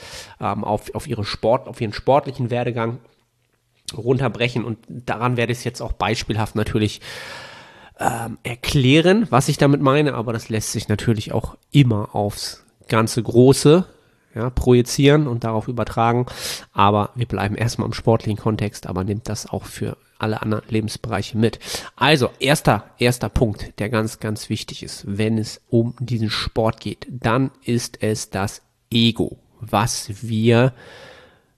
[0.41, 2.99] ähm, auf, auf ihre Sport, auf ihren sportlichen Werdegang
[3.97, 4.65] runterbrechen.
[4.65, 7.01] Und daran werde ich es jetzt auch beispielhaft natürlich
[7.99, 10.15] ähm, erklären, was ich damit meine.
[10.15, 13.85] Aber das lässt sich natürlich auch immer aufs ganze Große
[14.35, 16.27] ja, projizieren und darauf übertragen.
[16.73, 21.39] Aber wir bleiben erstmal im sportlichen Kontext, aber nimmt das auch für alle anderen Lebensbereiche
[21.39, 21.59] mit.
[21.97, 27.07] Also, erster, erster Punkt, der ganz, ganz wichtig ist, wenn es um diesen Sport geht,
[27.11, 30.73] dann ist es das Ego, was wir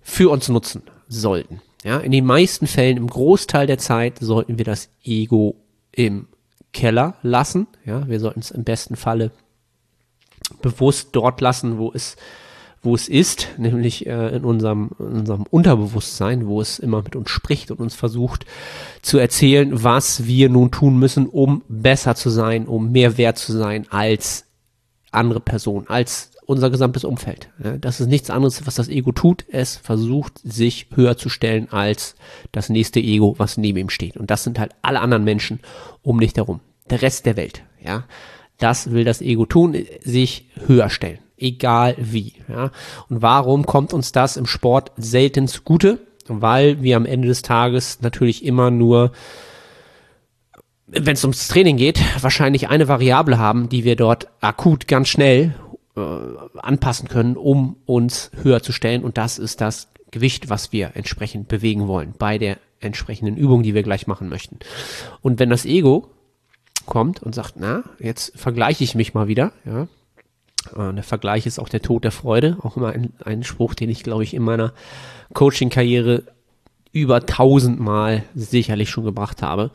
[0.01, 1.61] für uns nutzen sollten.
[1.85, 5.57] Ja, in den meisten Fällen, im Großteil der Zeit, sollten wir das Ego
[5.93, 6.29] im
[6.73, 7.67] Keller lassen.
[7.85, 9.31] Ja, wir sollten es im besten Falle
[10.61, 12.17] bewusst dort lassen, wo es
[12.83, 17.29] wo es ist, nämlich äh, in, unserem, in unserem Unterbewusstsein, wo es immer mit uns
[17.29, 18.47] spricht und uns versucht
[19.03, 23.53] zu erzählen, was wir nun tun müssen, um besser zu sein, um mehr wert zu
[23.53, 24.47] sein als
[25.11, 27.49] andere Personen, als unser gesamtes Umfeld.
[27.81, 29.45] Das ist nichts anderes, was das Ego tut.
[29.51, 32.17] Es versucht, sich höher zu stellen als
[32.51, 34.17] das nächste Ego, was neben ihm steht.
[34.17, 35.61] Und das sind halt alle anderen Menschen
[36.03, 36.61] um dich herum.
[36.89, 37.63] Der Rest der Welt.
[37.85, 38.05] Ja,
[38.59, 42.35] das will das Ego tun, sich höher stellen egal wie.
[42.49, 42.71] Ja?
[43.09, 45.99] Und warum kommt uns das im Sport selten zugute?
[46.29, 49.13] Weil wir am Ende des Tages natürlich immer nur,
[50.87, 55.55] wenn es ums Training geht, wahrscheinlich eine Variable haben, die wir dort akut ganz schnell
[55.97, 56.01] äh,
[56.59, 59.03] anpassen können, um uns höher zu stellen.
[59.03, 63.75] Und das ist das Gewicht, was wir entsprechend bewegen wollen bei der entsprechenden Übung, die
[63.75, 64.59] wir gleich machen möchten.
[65.21, 66.09] Und wenn das Ego
[66.87, 69.87] kommt und sagt, na, jetzt vergleiche ich mich mal wieder, ja,
[70.77, 72.57] äh, der Vergleich ist auch der Tod der Freude.
[72.63, 74.73] Auch immer ein, ein Spruch, den ich, glaube ich, in meiner
[75.35, 76.25] Coaching-Karriere
[76.93, 79.71] über tausendmal sicherlich schon gebracht habe.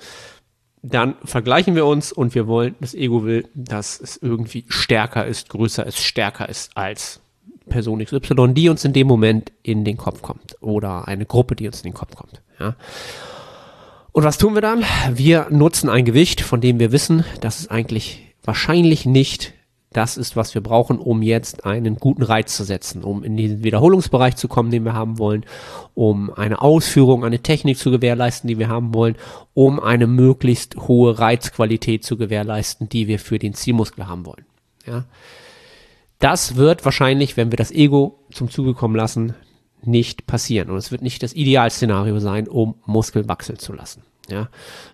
[0.82, 5.50] Dann vergleichen wir uns und wir wollen, das Ego will, dass es irgendwie stärker ist,
[5.50, 7.22] größer ist, stärker ist als
[7.70, 10.62] Person XY, die uns in dem Moment in den Kopf kommt.
[10.62, 12.42] Oder eine Gruppe, die uns in den Kopf kommt.
[12.60, 12.76] Ja.
[14.12, 14.84] Und was tun wir dann?
[15.12, 19.55] Wir nutzen ein Gewicht, von dem wir wissen, dass es eigentlich wahrscheinlich nicht
[19.96, 23.64] das ist, was wir brauchen, um jetzt einen guten Reiz zu setzen, um in den
[23.64, 25.46] Wiederholungsbereich zu kommen, den wir haben wollen,
[25.94, 29.16] um eine Ausführung, eine Technik zu gewährleisten, die wir haben wollen,
[29.54, 34.46] um eine möglichst hohe Reizqualität zu gewährleisten, die wir für den Zielmuskel haben wollen.
[34.86, 35.06] Ja.
[36.20, 39.34] Das wird wahrscheinlich, wenn wir das Ego zum Zuge kommen lassen,
[39.84, 40.72] nicht passieren.
[40.72, 44.04] Und es wird nicht das Idealszenario sein, um Muskel wachsen zu lassen.
[44.30, 44.50] Ja,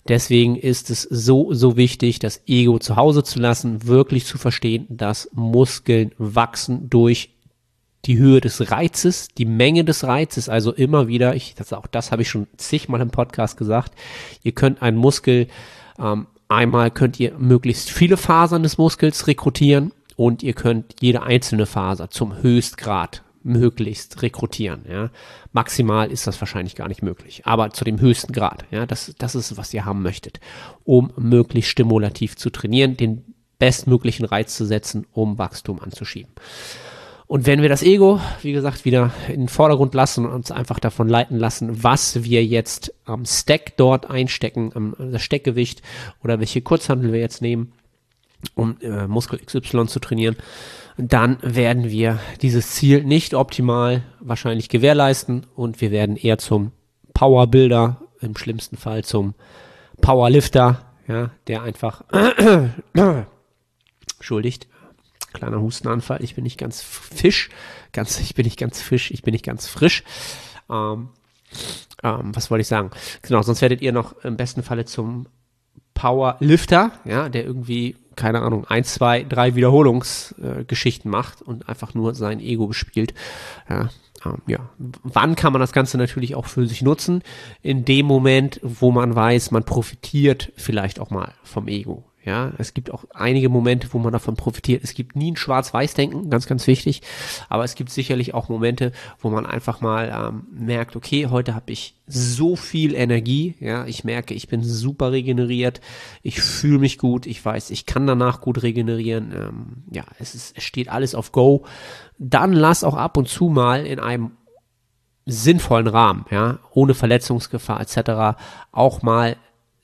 [0.08, 4.86] deswegen ist es so, so wichtig, das Ego zu Hause zu lassen, wirklich zu verstehen,
[4.90, 7.30] dass Muskeln wachsen durch
[8.06, 12.12] die Höhe des Reizes, die Menge des Reizes, also immer wieder, ich, das, auch das
[12.12, 13.94] habe ich schon zigmal im Podcast gesagt,
[14.44, 15.47] ihr könnt einen Muskel,
[16.00, 21.66] ähm, einmal könnt ihr möglichst viele Fasern des Muskels rekrutieren und ihr könnt jede einzelne
[21.66, 24.85] Faser zum Höchstgrad möglichst rekrutieren.
[24.90, 25.09] Ja.
[25.52, 28.66] Maximal ist das wahrscheinlich gar nicht möglich, aber zu dem höchsten Grad.
[28.72, 30.40] Ja, das, das ist, was ihr haben möchtet,
[30.84, 33.24] um möglichst stimulativ zu trainieren, den
[33.59, 36.31] bestmöglichen Reiz zu setzen, um Wachstum anzuschieben.
[37.28, 40.79] Und wenn wir das Ego, wie gesagt, wieder in den Vordergrund lassen und uns einfach
[40.79, 45.81] davon leiten lassen, was wir jetzt am Stack dort einstecken, am das Steckgewicht
[46.22, 47.72] oder welche Kurzhandel wir jetzt nehmen,
[48.55, 50.35] um äh, Muskel XY zu trainieren,
[50.97, 56.72] dann werden wir dieses Ziel nicht optimal wahrscheinlich gewährleisten und wir werden eher zum
[57.14, 59.34] Powerbuilder, im schlimmsten Fall zum
[59.99, 62.03] Powerlifter, ja, der einfach
[64.17, 64.67] entschuldigt,
[65.34, 67.49] kleiner Hustenanfall, ich bin nicht ganz fisch,
[67.93, 70.03] ganz, ich bin nicht ganz fisch, ich bin nicht ganz frisch.
[70.70, 71.09] Ähm,
[72.03, 72.91] ähm, was wollte ich sagen?
[73.22, 75.28] Genau, sonst werdet ihr noch im besten Falle zum
[76.02, 82.14] Powerlifter, ja, der irgendwie keine Ahnung, ein, zwei, drei Wiederholungsgeschichten äh, macht und einfach nur
[82.14, 83.14] sein Ego bespielt.
[83.70, 83.90] Ja,
[84.26, 84.70] ähm, ja.
[85.03, 87.24] Wann kann man das Ganze natürlich auch für sich nutzen?
[87.62, 92.03] In dem Moment, wo man weiß, man profitiert vielleicht auch mal vom Ego.
[92.23, 94.84] Ja, es gibt auch einige Momente, wo man davon profitiert.
[94.84, 97.02] Es gibt nie ein Schwarz-Weiß-Denken, ganz, ganz wichtig.
[97.50, 101.72] Aber es gibt sicherlich auch Momente, wo man einfach mal ähm, merkt, okay, heute habe
[101.72, 103.56] ich so viel Energie.
[103.59, 105.82] Ja, ich merke, ich bin super regeneriert.
[106.22, 107.26] Ich fühle mich gut.
[107.26, 109.32] Ich weiß, ich kann danach gut regenerieren.
[109.34, 111.66] Ähm, ja, es, ist, es steht alles auf Go.
[112.20, 114.34] Dann lass auch ab und zu mal in einem
[115.26, 118.38] sinnvollen Rahmen, ja, ohne Verletzungsgefahr etc.
[118.72, 119.38] auch mal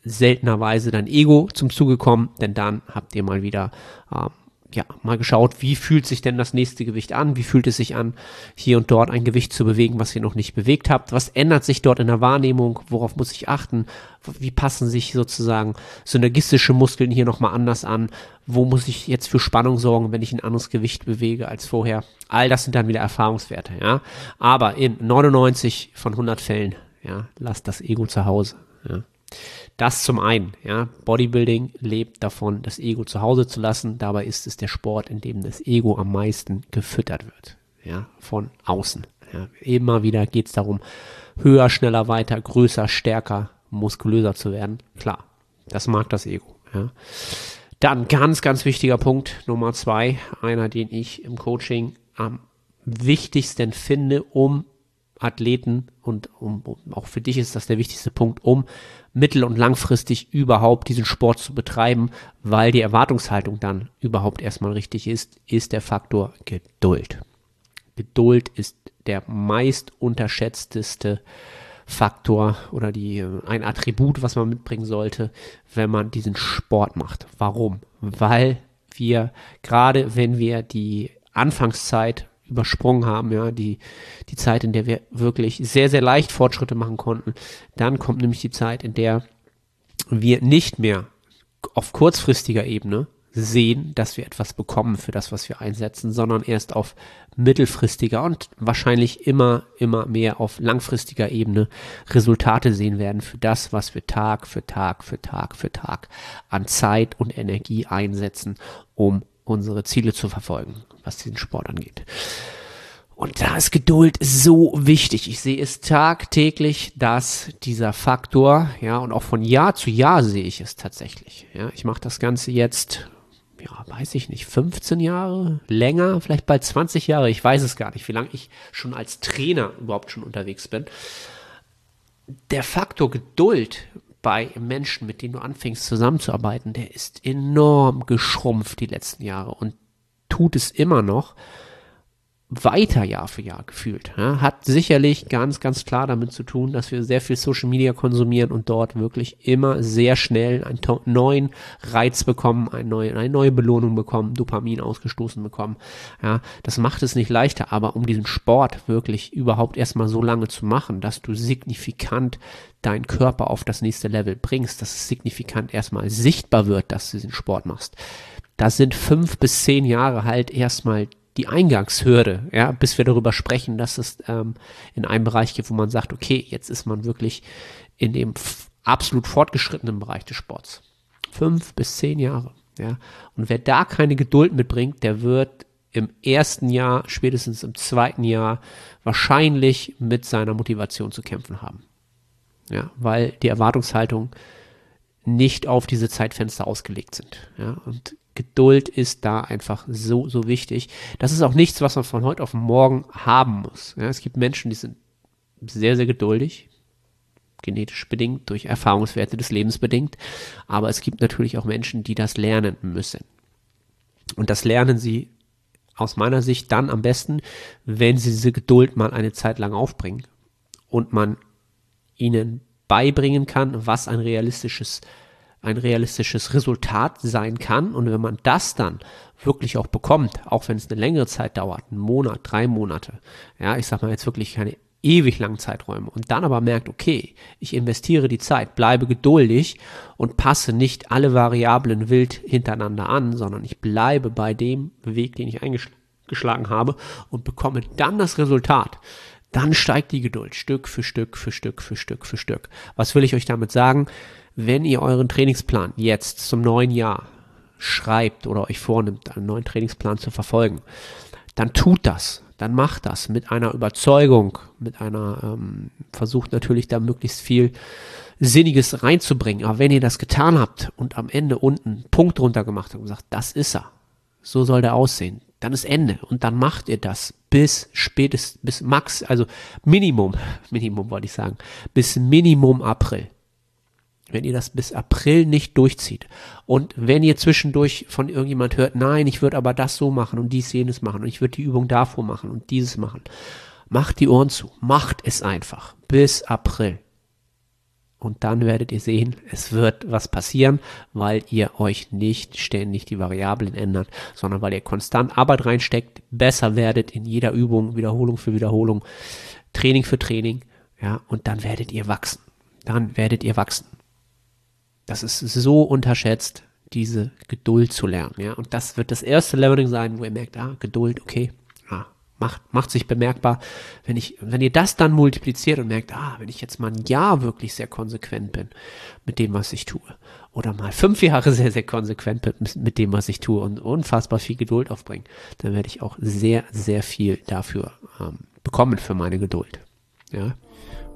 [0.09, 3.71] seltenerweise dein Ego zum Zuge kommen, denn dann habt ihr mal wieder
[4.13, 4.29] ähm,
[4.73, 7.37] ja, mal geschaut, wie fühlt sich denn das nächste Gewicht an?
[7.37, 8.13] Wie fühlt es sich an,
[8.55, 11.11] hier und dort ein Gewicht zu bewegen, was ihr noch nicht bewegt habt?
[11.13, 12.81] Was ändert sich dort in der Wahrnehmung?
[12.89, 13.85] Worauf muss ich achten?
[14.39, 15.73] Wie passen sich sozusagen
[16.03, 18.09] synergistische Muskeln hier nochmal anders an?
[18.45, 22.03] Wo muss ich jetzt für Spannung sorgen, wenn ich ein anderes Gewicht bewege als vorher?
[22.27, 24.01] All das sind dann wieder Erfahrungswerte, ja.
[24.37, 28.55] Aber in 99 von 100 Fällen, ja, lasst das Ego zu Hause,
[28.87, 29.03] ja.
[29.77, 33.97] Das zum einen, ja, Bodybuilding lebt davon, das Ego zu Hause zu lassen.
[33.97, 38.49] Dabei ist es der Sport, in dem das Ego am meisten gefüttert wird, ja, von
[38.65, 39.05] außen.
[39.33, 39.49] Ja.
[39.61, 40.79] Immer wieder geht es darum,
[41.41, 44.79] höher, schneller, weiter, größer, stärker, muskulöser zu werden.
[44.97, 45.25] Klar,
[45.67, 46.55] das mag das Ego.
[46.73, 46.91] Ja.
[47.79, 52.39] Dann ganz, ganz wichtiger Punkt Nummer zwei, einer, den ich im Coaching am
[52.85, 54.65] wichtigsten finde, um
[55.19, 58.65] Athleten und um, auch für dich ist das der wichtigste Punkt, um
[59.13, 62.11] mittel- und langfristig überhaupt diesen Sport zu betreiben,
[62.43, 67.19] weil die Erwartungshaltung dann überhaupt erstmal richtig ist, ist der Faktor Geduld.
[67.95, 68.77] Geduld ist
[69.07, 71.21] der meist unterschätzteste
[71.85, 75.31] Faktor oder die, ein Attribut, was man mitbringen sollte,
[75.73, 77.27] wenn man diesen Sport macht.
[77.37, 77.79] Warum?
[78.01, 78.57] Weil
[78.93, 79.31] wir,
[79.63, 83.79] gerade wenn wir die Anfangszeit übersprungen haben, ja, die,
[84.29, 87.33] die Zeit, in der wir wirklich sehr, sehr leicht Fortschritte machen konnten.
[87.75, 89.23] Dann kommt nämlich die Zeit, in der
[90.09, 91.07] wir nicht mehr
[91.73, 96.75] auf kurzfristiger Ebene sehen, dass wir etwas bekommen für das, was wir einsetzen, sondern erst
[96.75, 96.95] auf
[97.35, 101.69] mittelfristiger und wahrscheinlich immer, immer mehr auf langfristiger Ebene
[102.09, 106.09] Resultate sehen werden für das, was wir Tag für Tag für Tag für Tag
[106.49, 108.55] an Zeit und Energie einsetzen,
[108.95, 112.03] um unsere Ziele zu verfolgen, was diesen Sport angeht.
[113.17, 115.27] Und da ist Geduld so wichtig.
[115.27, 120.43] Ich sehe es tagtäglich, dass dieser Faktor, ja, und auch von Jahr zu Jahr sehe
[120.43, 121.47] ich es tatsächlich.
[121.55, 123.09] Ja, ich mache das Ganze jetzt,
[123.59, 127.31] ja, weiß ich nicht, 15 Jahre, länger, vielleicht bald 20 Jahre.
[127.31, 130.85] Ich weiß es gar nicht, wie lange ich schon als Trainer überhaupt schon unterwegs bin.
[132.51, 133.87] Der Faktor Geduld
[134.27, 139.73] bei Menschen, mit denen du anfängst zusammenzuarbeiten, der ist enorm geschrumpft die letzten Jahre und
[140.27, 141.33] tut es immer noch
[142.49, 144.13] weiter Jahr für Jahr gefühlt.
[144.15, 147.91] Ja, hat sicherlich ganz, ganz klar damit zu tun, dass wir sehr viel Social Media
[147.91, 151.49] konsumieren und dort wirklich immer sehr schnell einen neuen
[151.81, 155.75] Reiz bekommen, eine neue, eine neue Belohnung bekommen, Dopamin ausgestoßen bekommen.
[156.23, 160.47] Ja, das macht es nicht leichter, aber um diesen Sport wirklich überhaupt erstmal so lange
[160.47, 162.39] zu machen, dass du signifikant
[162.81, 167.17] deinen Körper auf das nächste Level bringst, dass es signifikant erstmal sichtbar wird, dass du
[167.17, 167.97] diesen Sport machst.
[168.55, 171.07] Das sind fünf bis zehn Jahre halt erstmal
[171.37, 174.55] die Eingangshürde, ja, bis wir darüber sprechen, dass es ähm,
[174.95, 177.43] in einem Bereich gibt, wo man sagt, okay, jetzt ist man wirklich
[177.97, 178.33] in dem
[178.83, 180.81] absolut fortgeschrittenen Bereich des Sports.
[181.31, 182.97] Fünf bis zehn Jahre, ja.
[183.35, 188.61] Und wer da keine Geduld mitbringt, der wird im ersten Jahr, spätestens im zweiten Jahr
[189.03, 191.83] wahrscheinlich mit seiner Motivation zu kämpfen haben.
[192.69, 194.29] Ja, weil die Erwartungshaltung
[195.23, 197.49] nicht auf diese Zeitfenster ausgelegt sind.
[197.57, 200.89] Ja, und Geduld ist da einfach so, so wichtig.
[201.17, 203.95] Das ist auch nichts, was man von heute auf morgen haben muss.
[203.97, 204.95] Ja, es gibt Menschen, die sind
[205.65, 206.69] sehr, sehr geduldig,
[207.63, 210.17] genetisch bedingt, durch Erfahrungswerte des Lebens bedingt.
[210.67, 213.21] Aber es gibt natürlich auch Menschen, die das lernen müssen.
[214.35, 215.31] Und das lernen sie
[215.95, 217.41] aus meiner Sicht dann am besten,
[217.85, 220.27] wenn sie diese Geduld mal eine Zeit lang aufbringen
[220.89, 221.37] und man
[222.17, 225.01] ihnen beibringen kann, was ein realistisches
[225.67, 227.93] ein realistisches Resultat sein kann.
[227.93, 228.99] Und wenn man das dann
[229.43, 233.19] wirklich auch bekommt, auch wenn es eine längere Zeit dauert, einen Monat, drei Monate,
[233.59, 237.35] ja, ich sag mal jetzt wirklich keine ewig langen Zeiträume und dann aber merkt, okay,
[237.59, 239.77] ich investiere die Zeit, bleibe geduldig
[240.17, 245.47] und passe nicht alle Variablen wild hintereinander an, sondern ich bleibe bei dem Weg, den
[245.47, 246.95] ich eingeschlagen habe
[247.29, 248.97] und bekomme dann das Resultat,
[249.51, 252.69] dann steigt die Geduld Stück für Stück für Stück für Stück für Stück.
[252.95, 254.07] Was will ich euch damit sagen?
[254.57, 257.27] Wenn ihr euren Trainingsplan jetzt zum neuen Jahr
[257.77, 260.81] schreibt oder euch vornimmt, einen neuen Trainingsplan zu verfolgen,
[261.53, 266.99] dann tut das, dann macht das mit einer Überzeugung, mit einer, ähm, versucht natürlich da
[266.99, 267.71] möglichst viel
[268.39, 269.63] Sinniges reinzubringen.
[269.63, 273.01] Aber wenn ihr das getan habt und am Ende unten einen Punkt drunter gemacht habt
[273.01, 273.91] und sagt, das ist er,
[274.41, 276.17] so soll der aussehen, dann ist Ende.
[276.29, 279.45] Und dann macht ihr das bis spätestens, bis max, also
[279.85, 280.33] Minimum,
[280.71, 281.57] Minimum wollte ich sagen,
[281.93, 283.29] bis Minimum April.
[284.29, 286.27] Wenn ihr das bis April nicht durchzieht
[286.65, 290.49] und wenn ihr zwischendurch von irgendjemand hört, nein, ich würde aber das so machen und
[290.51, 293.21] dies jenes machen und ich würde die Übung davor machen und dieses machen,
[293.87, 296.99] macht die Ohren zu, macht es einfach bis April.
[298.19, 300.79] Und dann werdet ihr sehen, es wird was passieren,
[301.13, 306.75] weil ihr euch nicht ständig die Variablen ändert, sondern weil ihr konstant Arbeit reinsteckt, besser
[306.75, 309.03] werdet in jeder Übung, Wiederholung für Wiederholung,
[309.73, 310.61] Training für Training,
[310.99, 312.41] ja, und dann werdet ihr wachsen.
[312.85, 313.85] Dann werdet ihr wachsen.
[315.07, 318.53] Das ist so unterschätzt, diese Geduld zu lernen, ja.
[318.53, 321.51] Und das wird das erste Learning sein, wo ihr merkt, ah, Geduld, okay,
[322.39, 323.59] macht, macht sich bemerkbar.
[324.05, 327.05] Wenn ich, wenn ihr das dann multipliziert und merkt, ah, wenn ich jetzt mal ein
[327.05, 328.69] Jahr wirklich sehr konsequent bin
[329.25, 330.01] mit dem, was ich tue,
[330.53, 334.39] oder mal fünf Jahre sehr, sehr konsequent bin mit dem, was ich tue und unfassbar
[334.39, 335.25] viel Geduld aufbringen,
[335.59, 339.79] dann werde ich auch sehr, sehr viel dafür ähm, bekommen für meine Geduld.
[340.31, 340.55] Ja.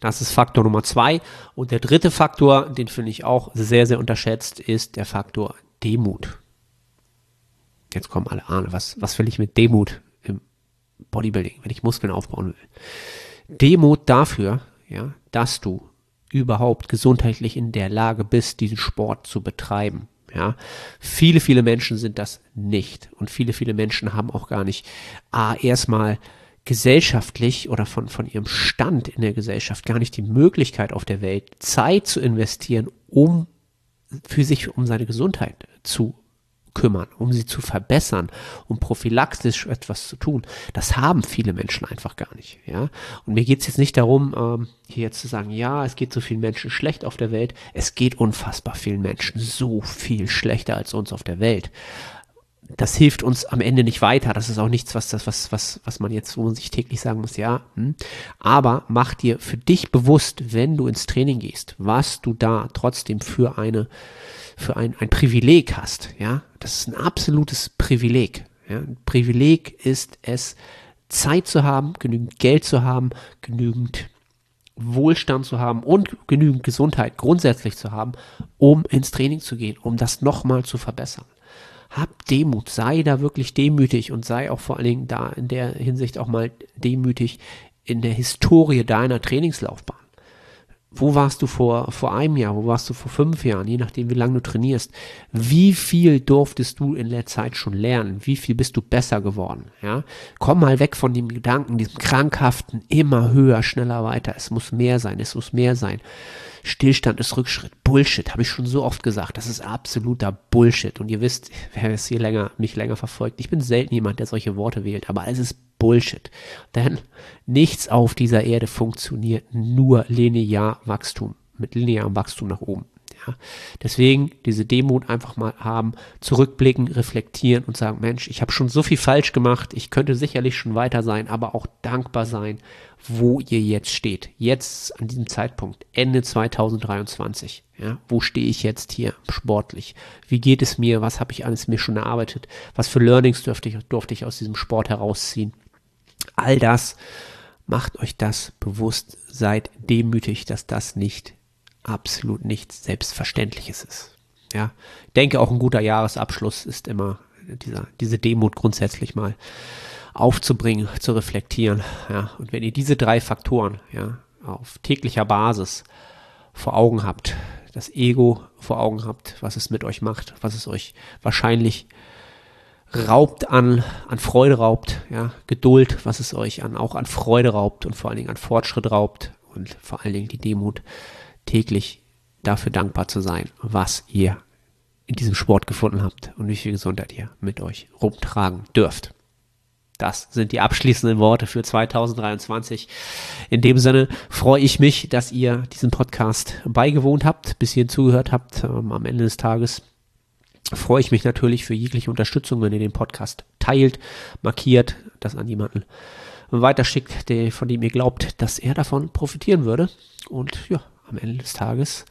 [0.00, 1.20] Das ist Faktor Nummer zwei.
[1.54, 6.38] Und der dritte Faktor, den finde ich auch sehr, sehr unterschätzt, ist der Faktor Demut.
[7.92, 10.40] Jetzt kommen alle Ahne, was, was will ich mit Demut im
[11.10, 13.56] Bodybuilding, wenn ich Muskeln aufbauen will?
[13.56, 15.88] Demut dafür, ja, dass du
[16.30, 20.08] überhaupt gesundheitlich in der Lage bist, diesen Sport zu betreiben.
[20.34, 20.56] Ja,
[21.00, 23.08] viele, viele Menschen sind das nicht.
[23.16, 24.86] Und viele, viele Menschen haben auch gar nicht,
[25.30, 26.18] ah, erstmal
[26.68, 31.22] gesellschaftlich oder von, von ihrem Stand in der Gesellschaft gar nicht die Möglichkeit auf der
[31.22, 33.46] Welt, Zeit zu investieren, um
[34.28, 36.14] für sich um seine Gesundheit zu
[36.74, 38.28] kümmern, um sie zu verbessern,
[38.66, 40.42] um prophylaktisch etwas zu tun.
[40.74, 42.58] Das haben viele Menschen einfach gar nicht.
[42.66, 42.90] Ja?
[43.24, 46.12] Und mir geht es jetzt nicht darum, ähm, hier jetzt zu sagen, ja, es geht
[46.12, 47.54] so vielen Menschen schlecht auf der Welt.
[47.72, 51.70] Es geht unfassbar vielen Menschen so viel schlechter als uns auf der Welt
[52.76, 54.32] das hilft uns am Ende nicht weiter.
[54.32, 57.20] Das ist auch nichts, was das, was, was, was man jetzt, man sich täglich sagen
[57.20, 57.62] muss, ja.
[57.74, 57.94] Hm.
[58.38, 63.20] Aber mach dir für dich bewusst, wenn du ins Training gehst, was du da trotzdem
[63.20, 63.88] für eine,
[64.56, 66.42] für ein, ein Privileg hast, ja.
[66.60, 68.44] Das ist ein absolutes Privileg.
[68.68, 68.78] Ja.
[68.78, 70.56] Ein Privileg ist es,
[71.08, 73.10] Zeit zu haben, genügend Geld zu haben,
[73.40, 74.10] genügend
[74.76, 78.12] Wohlstand zu haben und genügend Gesundheit grundsätzlich zu haben,
[78.58, 81.24] um ins Training zu gehen, um das nochmal zu verbessern
[81.90, 85.72] hab Demut, sei da wirklich demütig und sei auch vor allen Dingen da in der
[85.72, 87.38] Hinsicht auch mal demütig
[87.84, 89.97] in der Historie deiner Trainingslaufbahn.
[90.90, 92.56] Wo warst du vor, vor einem Jahr?
[92.56, 93.68] Wo warst du vor fünf Jahren?
[93.68, 94.90] Je nachdem, wie lange du trainierst.
[95.32, 98.20] Wie viel durftest du in der Zeit schon lernen?
[98.22, 99.66] Wie viel bist du besser geworden?
[99.82, 100.04] Ja?
[100.38, 104.32] Komm mal weg von dem Gedanken, diesem krankhaften, immer höher, schneller, weiter.
[104.34, 106.00] Es muss mehr sein, es muss mehr sein.
[106.62, 107.84] Stillstand ist Rückschritt.
[107.84, 109.36] Bullshit, habe ich schon so oft gesagt.
[109.36, 111.00] Das ist absoluter Bullshit.
[111.00, 114.26] Und ihr wisst, wer es hier länger, mich länger verfolgt, ich bin selten jemand, der
[114.26, 116.30] solche Worte wählt, aber es ist Bullshit.
[116.74, 116.98] Denn
[117.46, 122.86] nichts auf dieser Erde funktioniert nur linear Wachstum, mit linearem Wachstum nach oben.
[123.26, 123.34] Ja,
[123.82, 128.82] deswegen diese Demut einfach mal haben, zurückblicken, reflektieren und sagen, Mensch, ich habe schon so
[128.82, 132.58] viel falsch gemacht, ich könnte sicherlich schon weiter sein, aber auch dankbar sein,
[133.06, 134.30] wo ihr jetzt steht.
[134.38, 137.64] Jetzt an diesem Zeitpunkt, Ende 2023.
[137.76, 139.94] Ja, wo stehe ich jetzt hier sportlich?
[140.26, 141.00] Wie geht es mir?
[141.00, 142.48] Was habe ich alles mir schon erarbeitet?
[142.74, 145.52] Was für Learnings durfte ich, durfte ich aus diesem Sport herausziehen?
[146.36, 146.96] All das,
[147.66, 151.34] macht euch das bewusst, seid demütig, dass das nicht
[151.82, 154.16] absolut nichts Selbstverständliches ist.
[154.52, 154.72] Ja,
[155.06, 159.34] ich denke auch ein guter Jahresabschluss ist immer dieser, diese Demut grundsätzlich mal
[160.14, 161.82] aufzubringen, zu reflektieren.
[162.08, 165.84] Ja, und wenn ihr diese drei Faktoren ja, auf täglicher Basis
[166.52, 167.36] vor Augen habt,
[167.72, 171.86] das Ego vor Augen habt, was es mit euch macht, was es euch wahrscheinlich
[172.94, 177.86] raubt an, an Freude raubt, ja, Geduld, was es euch an, auch an Freude raubt
[177.86, 180.82] und vor allen Dingen an Fortschritt raubt und vor allen Dingen die Demut,
[181.46, 182.02] täglich
[182.42, 184.38] dafür dankbar zu sein, was ihr
[185.06, 189.14] in diesem Sport gefunden habt und wie viel Gesundheit ihr mit euch rumtragen dürft.
[189.96, 192.88] Das sind die abschließenden Worte für 2023.
[193.50, 198.30] In dem Sinne freue ich mich, dass ihr diesem Podcast beigewohnt habt, bis hierhin zugehört
[198.30, 198.62] habt.
[198.62, 199.82] Ähm, am Ende des Tages
[200.72, 203.98] freue ich mich natürlich für jegliche Unterstützung, wenn ihr den Podcast teilt,
[204.42, 205.84] markiert, das an jemanden
[206.50, 209.88] weiterschickt, der, von dem ihr glaubt, dass er davon profitieren würde.
[210.28, 212.04] Und ja, am Ende des Tages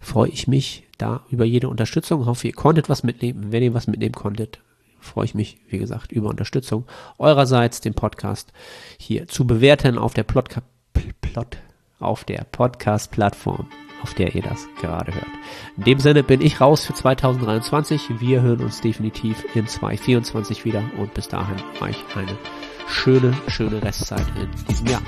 [0.00, 2.26] freue ich mich da über jede Unterstützung.
[2.26, 3.52] Hoffe, ihr konntet was mitnehmen.
[3.52, 4.60] Wenn ihr was mitnehmen konntet,
[5.00, 6.84] freue ich mich, wie gesagt, über Unterstützung
[7.18, 8.52] eurerseits, den Podcast
[8.98, 10.48] hier zu bewerten auf der Plot,
[11.20, 11.58] Plot
[11.98, 13.68] auf der Podcast-Plattform,
[14.04, 15.26] auf der ihr das gerade hört.
[15.78, 18.20] In dem Sinne bin ich raus für 2023.
[18.20, 22.36] Wir hören uns definitiv in 2024 wieder und bis dahin euch eine
[22.86, 25.02] schöne, schöne Restzeit in diesem Jahr.